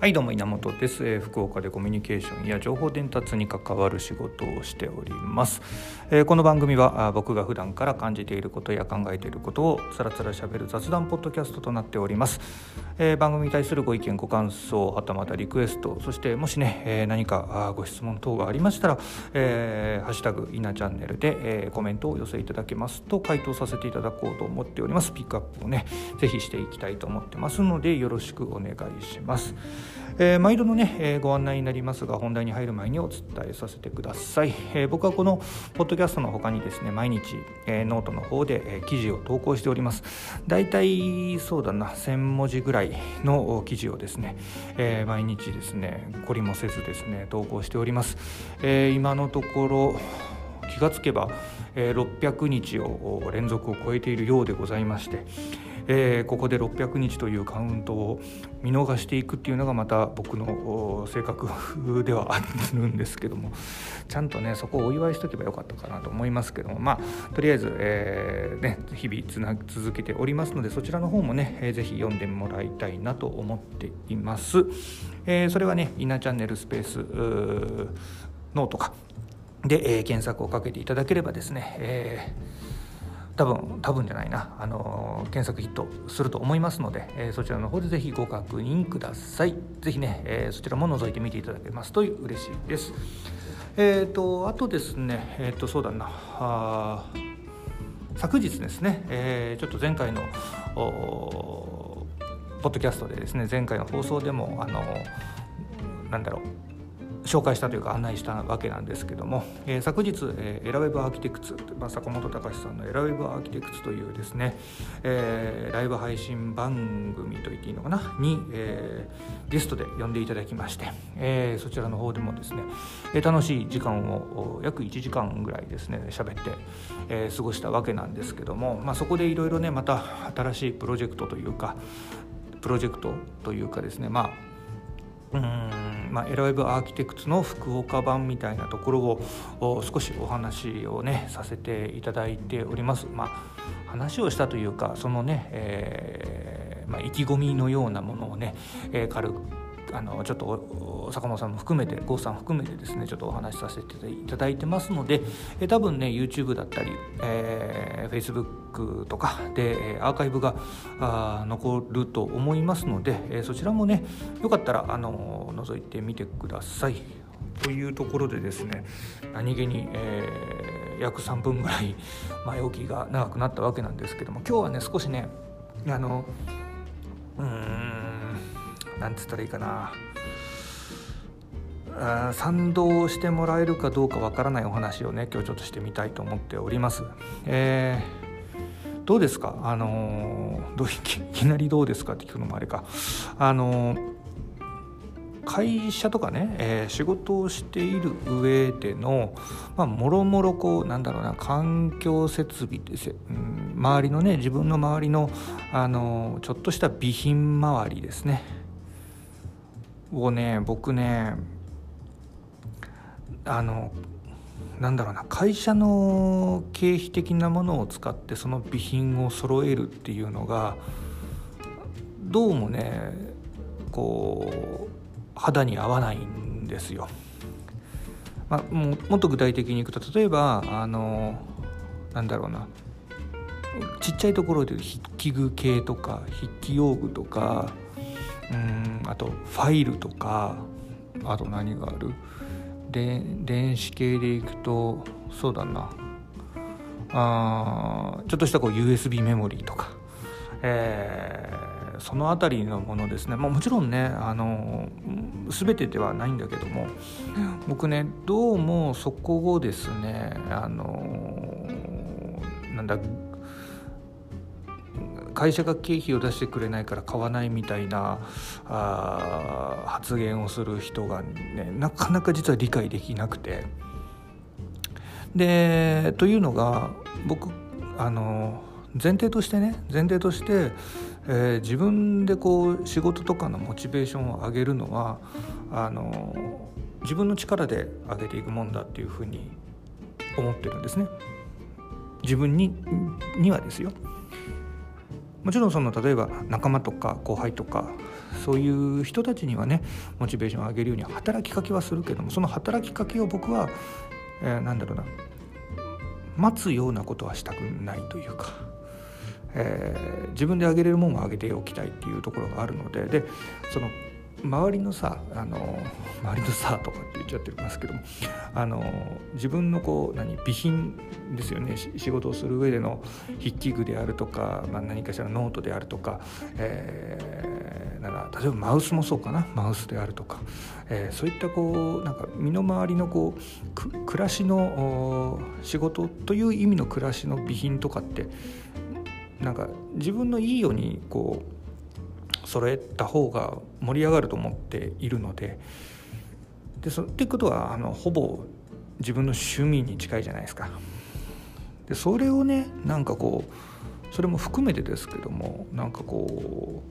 [0.00, 5.60] はいどうも稲本です、えー、福岡でコミュニケーションや情報伝達に関わる仕事をしております、
[6.12, 12.40] えー、この番組はあ僕が普段から感じていることや考えていることをつらつらしゃべる雑談ポッドキャストとなっております、
[13.00, 18.98] えー、番組に対するご意見ご感想はたまたリクエストそしてもしね、え何かあご質問等がありましたら、
[19.34, 25.12] えハッシュタグ稲チャンネルで、えコメントをお寄せいただけますと回答させていただこうと思っております。
[25.12, 25.86] ピックアップをね
[26.20, 29.54] ぜひしていきたいと思ってますのでよろしくお願いします。
[30.20, 35.40] えー、毎度のね、えー、ご案内になりますが本題に入る前にお伝えさせてください、えー、僕はこの
[35.74, 37.20] ポッドキャストの他にですね毎日、
[37.66, 40.02] え、ノートの方で、え、記事を投稿しております。
[40.48, 44.36] だいたいそうだな1000文字ぐらいの記事をですね、
[44.76, 48.16] え、毎日ですね懲りもせずですね投稿しております、
[48.62, 50.00] え、今のところ
[50.74, 51.28] 気がつけば、
[51.76, 55.24] え、600日を連続を超えているようでございまして
[55.90, 58.20] えー、ここで600日というカウントを
[58.62, 61.48] 見逃していくっていうのがまた僕の性格
[62.04, 62.40] ではあ
[62.74, 63.52] るんですけども
[64.06, 74.66] ちゃんとねそこをお祝いしとけばよかったかなと思いますけどもまあとりあえず、えー、ね、日々つな続けておりますのでそちらの方もね、えー、ぜひ読んでもらいたいなと思っています。
[75.24, 76.98] えー、それはね「イナチャンネルスペース
[78.54, 78.92] ノートか」
[79.64, 82.67] で、えー、検索をかけていただければですね、えー
[83.38, 89.54] 多分多分じゃないな、あの検索ヒットすると思いますので、えー、そちらの方でぜひご確認ください。
[89.80, 91.92] ぜひね、えー、そちらも覗いてみていただけます。
[91.92, 92.92] と嬉しいです。
[93.76, 97.06] えっ、ー、とあとですねえっ、とそうだな。
[98.16, 100.22] 昨日ですね、えちょっと前回の
[100.74, 102.08] ポ
[102.70, 104.82] ッドキャストでですね前回の放送でもあの
[106.10, 106.77] なんだろう。
[107.28, 114.56] 紹介したというか案内したわけなんですけども、えー、昨日、えー、エラウェブアーキテクツ、まあ、坂本隆さんのエラウェブアーキテクツというですね、
[115.02, 122.62] えー、ライブ配信番組と言っていいのかなに、えー、ゲストで呼んでいただきまして、えー、そちらの方でもですね、
[123.14, 126.50] えー、楽しい時間を約1時間ぐらいですね喋って、
[127.10, 131.76] えー、過ごしたわけなんですけども、まあ、そこでいろいろねまた新しいプロジェクトというか
[132.62, 133.12] プロジェクト
[133.44, 134.48] というかですねまあ
[135.32, 135.77] うん
[136.18, 139.00] まあ、エライブアーキテクツの福岡版みたいなところ
[139.60, 143.06] を少しお話をねさせていただいております。
[143.06, 143.28] まあ、
[143.86, 148.56] 話をしたというかそのね、えーまあ、意気込みのようなものをね、
[148.92, 149.42] えー、軽く
[149.92, 155.22] あのちょっと坂本さんも含めて郷さん含めてですねちょっとお話しさせていただいてますので、
[155.60, 160.54] え多分ね YouTube だったり、えー、Facebook とかでアーカイブが
[161.00, 164.04] あ残ると思いますので、えそちらもね
[164.42, 166.96] よかったらあの覗いてみてください。
[167.62, 168.84] というところでですね
[169.34, 171.94] 何気に、えー、約3分ぐらい
[172.46, 175.28] 前置きが長くなったわけなんですけども今日はね少しね
[175.86, 176.24] あの
[177.38, 178.07] うん
[179.00, 179.92] なんつったらいいかな
[182.32, 187.02] 賛同してもらえるかどうかわからないお話をね今日ちょっとしてみたいと思っております。
[187.44, 189.56] えー、どうですか？
[189.62, 190.90] あのどうい
[191.32, 192.84] きなりどうですかって聞くのもあれか。
[193.38, 193.96] あの
[195.44, 199.34] 会社とかね、えー、仕事をしている上での、
[199.78, 205.30] まあ、もろもろこうなんだろうな環境設備です、うん、周りのね自分の周りの
[205.72, 208.42] あのちょっとした備品周りですね
[210.12, 211.34] をね僕ね
[213.44, 213.92] あの
[214.80, 220.76] なんだろうな会社の経費的なものを使ってその備品を揃えるっていうのが
[222.22, 223.12] どうもね
[223.90, 224.90] こう
[225.34, 227.08] 肌に合わないんですよ。
[228.48, 231.38] まあ、ももっと具体的にいくと例えばあの
[232.14, 232.66] なんだろうな
[234.00, 237.70] ちっちゃいところで筆記具系とか筆記用具とか
[238.50, 240.56] うんあとファイルとか
[241.24, 242.12] あと何がある？
[242.90, 245.90] で電子系でいくとそうだな。
[247.10, 249.88] あちょっとしたこう USB メモリーとか、
[250.62, 254.90] えー、その辺りのものですね、まあ、もちろんねあの
[255.48, 256.86] 全てではないんだけども
[257.66, 261.66] 僕ねどうもそこをですねあの
[262.74, 262.98] なんだ
[265.38, 268.18] 会社が経費を出してくれないから買わないみたいな
[268.66, 273.64] あ発言をする人がねなかなか実は理解できなくて
[275.36, 276.90] でというのが
[277.28, 277.50] 僕
[277.98, 278.64] あの
[279.00, 280.72] 前提としてね前提として、
[281.28, 285.18] えー、自分でこう仕事とかのモチベーションを上げるのは
[285.70, 286.68] あの
[287.02, 289.52] 自分の力で上げていくもんだっていうふうに
[290.36, 291.06] 思ってるんですね。
[292.24, 292.74] 自分に
[293.38, 293.92] にはですよ。
[295.48, 297.88] もちろんその例えば仲間とか後輩とか
[298.44, 299.82] そういう人たちにはね
[300.18, 303.70] モチベーションを上げるように働きかけはするけどもその働きかけを僕は、
[304.42, 305.04] えー、なんだろうな
[306.36, 308.52] 待つようなことはしたくないというか、
[309.54, 313.24] えー、自分であげれるもんはあげておきたいっていうところがあるのでで
[313.72, 313.88] その
[314.42, 315.78] 周りのさあの
[316.22, 318.00] 周りのさとかって言っちゃってますけども
[318.54, 318.82] あの
[319.34, 320.96] 自分のこう何備品
[321.36, 321.76] ですよね。
[321.76, 323.02] 仕事をする上での
[323.38, 326.20] 筆記具であるとか、まあ、何かしらノートであるとか、
[326.56, 329.46] えー、なんか例えばマウスもそうかな。
[329.54, 330.40] マウスであるとか、
[330.88, 338.26] えー、そういったこうなんか身の回りのこう暮らしの仕事という意味の暮らしの備品とかって
[339.40, 341.57] なんか自分のいいようにこう
[342.48, 345.58] 揃えた方が盛り上がると思っているので
[346.80, 348.46] でそっていうことはあのほぼ
[349.00, 350.70] 自分の趣味に近いじゃないですか。
[351.88, 356.82] でそれをねなんかこうそれも含めてですけどもなんかこ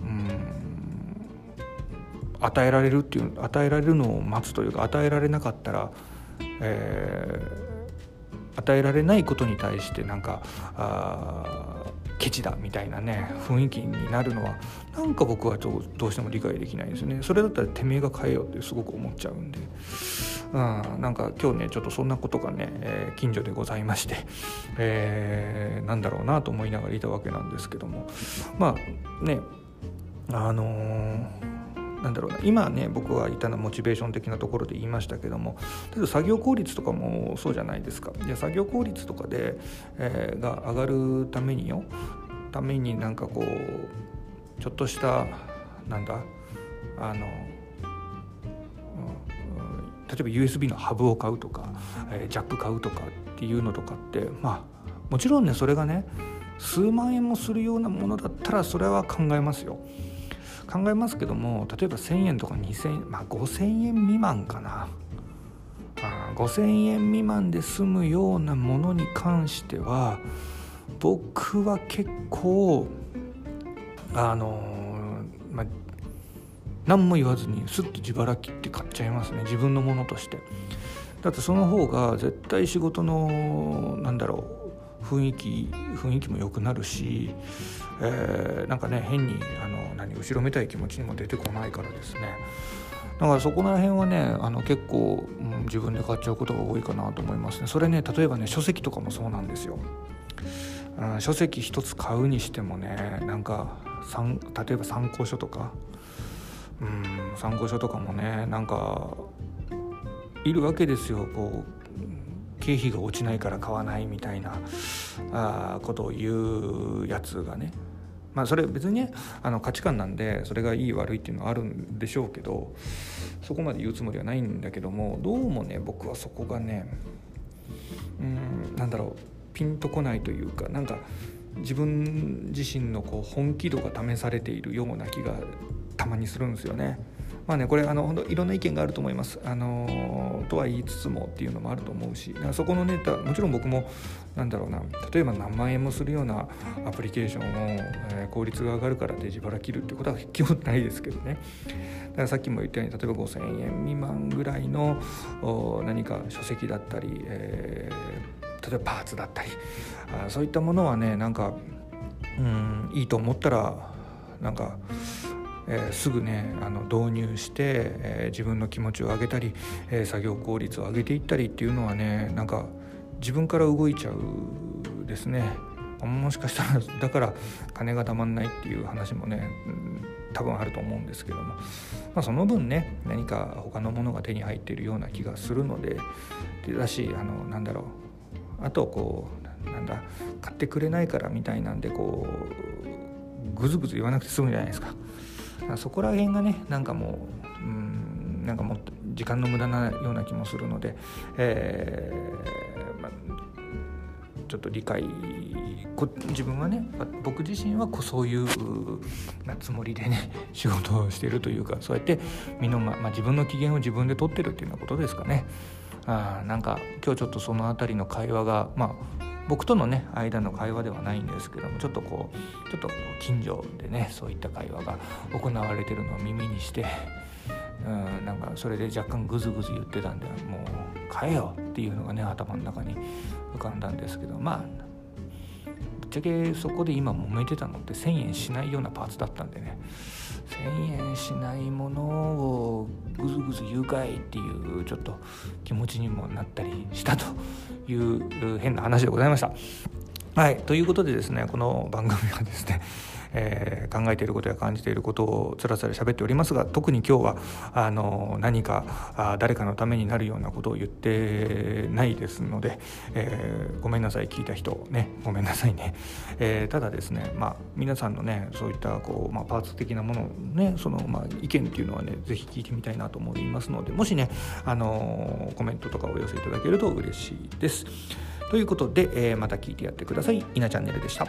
[0.00, 0.28] ううん
[2.40, 5.90] 与えられるっていう与えられるのを待つというか与えられなかったら、
[6.60, 10.40] えー、与えられないことに対してなんか
[10.76, 11.67] あ
[12.18, 14.56] ケチだみたいなね雰囲気になるのは
[14.96, 19.58] なんか僕はどうしても理解できないですねそれだったらてめえが変えようってすごく思っちゃうんで。
[20.50, 20.56] うん、
[21.02, 24.16] なんか今日ねちょっとそんなことがね、えー、近所でございまして、
[24.78, 28.06] えー、なんだろうなと思いながらいたわけなんですけども
[28.58, 28.74] ま
[29.22, 29.40] あね
[30.32, 31.57] あのー
[32.02, 35.56] なんだろうな今ね僕はいたのモチベーション的なところで言いましたけども
[35.92, 39.58] 例えば作業効率とかもそうじゃないですかで作業効率とかで、
[39.98, 41.84] えー、が上がるためによ
[42.52, 45.26] ためになんかこうちょっとした
[45.88, 46.20] なんだ
[47.00, 47.26] あの、
[50.08, 51.72] 例えば USB のハブを買うとか、
[52.10, 53.02] えー、ジャック買うとか
[53.34, 54.78] っていうのとかってまあ
[55.10, 56.06] もちろんねそれがね
[56.58, 59.78] 数万円もするようなものだったらそれは考えますよ。
[60.70, 64.88] 考えますけども例えば1,000円とか2,000円まあ5,000円未満かな。
[66.02, 70.18] あ5,000円未満で済むようなものに関しては
[71.00, 72.86] 僕は結構
[74.14, 74.62] あの、
[75.50, 75.66] まあ
[76.86, 79.42] 何も言わずにすっと自腹切って買っちゃいますね。
[79.42, 80.38] 自分のものとして。
[81.20, 84.57] だってその方が絶対仕事のなんだろう
[85.08, 87.34] 雰囲気雰囲気も良くなるし、
[88.00, 92.20] えー、なんかね変にあの何後ろめたい気持ちにも出てこないからですね。
[93.18, 97.66] だからそこら辺はねあの結構、うん、自分で買っちゃうことが多いかなと思いますね。
[97.66, 99.78] それね例えばね書籍とかもそうなんですよ、
[100.98, 103.78] うん、書籍一つ買うにしてもねなんか
[104.66, 105.72] 例えば参考書とか
[106.80, 109.16] うん参考書とかもねなんか
[110.44, 111.77] いるわけですよこう。
[112.68, 114.52] 経費が落ちないから買わないみたいな
[115.32, 117.72] あことを言うやつがね
[118.34, 119.10] まあそれ別にね
[119.42, 122.74] あの価値観なんでそれがいい悪いっていうのはあるんでしょうけど
[123.40, 126.86] そこまで言うつもりはないんだけどもどうもね僕はそこがね
[128.20, 130.98] うんなんだろうピンとこないというかなんか
[131.56, 135.32] 自分自身のこう本気度が試されているような気が
[135.96, 136.98] たまにするんですよね。
[137.48, 139.40] まあねこれあのいろんな意見があると思います。
[139.42, 143.90] あのとは言いつつもっていうのもあると思うしそこのネタもちろん僕も
[144.36, 146.46] なんだろうな例えば何万円もするような
[146.86, 147.52] アプリケーションを、
[148.12, 151.38] えー、効率が上がるからで自腹切るっていうことは基本ないですけどね
[152.10, 155.00] だからさっきも言ったように例えば5,000円未満ぐらいの
[155.84, 159.50] 何か書籍だったり、えー、例えばパーツだったり
[160.24, 161.54] あそういったものはねなんか
[162.38, 163.90] うんいいと思ったら
[164.40, 164.78] なんか
[165.68, 167.62] えー、すぐねあの導入して、
[168.00, 169.52] えー、自分の気持ちを上げたり、
[169.90, 172.66] えー、作業効率を上げていったりっていうのはねなんか
[173.20, 175.44] 自分から動いちゃうですね。
[176.00, 177.34] もしかしたらだから
[177.74, 181.56] 金がたまんないっていう話もね、うん、多分あると思うんですけども、ま
[182.16, 185.96] あ、その分ね何か他のものが手に入っているような気がするので
[186.68, 187.84] だしあのなんだろう。
[188.60, 189.28] あとこ
[189.66, 190.02] うなんだ
[190.40, 192.26] 買ってくれないからみたいなんでこ
[193.56, 194.88] うぐずぐず言わなくて済むじゃないですか。
[195.76, 197.28] そこら辺がねなんかも
[197.60, 200.96] ううんなんかもっと時間の無駄なような気もするので、
[201.36, 203.10] えーま
[204.48, 205.04] ちょっと理解
[206.28, 206.82] 自分はね
[207.22, 208.46] 僕自身はこそういう
[209.44, 212.18] なつもりでね 仕事をしてるというかそうやって
[212.60, 215.44] 身の、ままあ、自分の機嫌を自分で取ってるっていうようなことですかね。
[216.06, 222.88] あなんか今日ちょっとその辺りの会話がまあ僕とのね間の会話ではないんですけどもちょっとこうちょっと
[223.20, 224.98] 近所でねそういった会話が
[225.32, 226.84] 行われてるのを耳にして
[227.86, 232.94] うんなんかそれで若干グズグズ言ってたんでもう買えよっていうのがね頭の中に
[233.54, 235.68] 浮かんだんですけどまあ
[236.00, 239.78] ぶっちゃけそこで今揉めてたのって1,000円しないようなパーツだったんでね
[240.48, 245.18] 1,000円しないものをぐずぐず言うかいっていうちょっと
[245.64, 247.26] 気持ちにもなったりしたと
[247.92, 249.52] いう変な話でございました。
[250.38, 252.80] はいということでですねこの番組はですね
[253.34, 257.36] えー、考えていることや感じていることをつらつら喋っておりますが特に今日は
[257.74, 258.84] あの何か
[259.16, 262.78] あ誰かのためになるようなことを言ってないですので、
[263.14, 265.92] えー、ごめんなさい聞いた人ねごめんなさいね、
[266.38, 274.30] えー、ただですねまあ皆さんのねそういったこう、まあ、パーツ的なものねその、まあ、意見っていうのはね是非聞いてみたいなと思いますのでもしね
[274.64, 277.84] あのコメントとかお寄せいただけると嬉しいです。
[278.50, 280.44] ということで、えー、また聞いてやってください。
[280.54, 281.26] 稲チャンネルでした。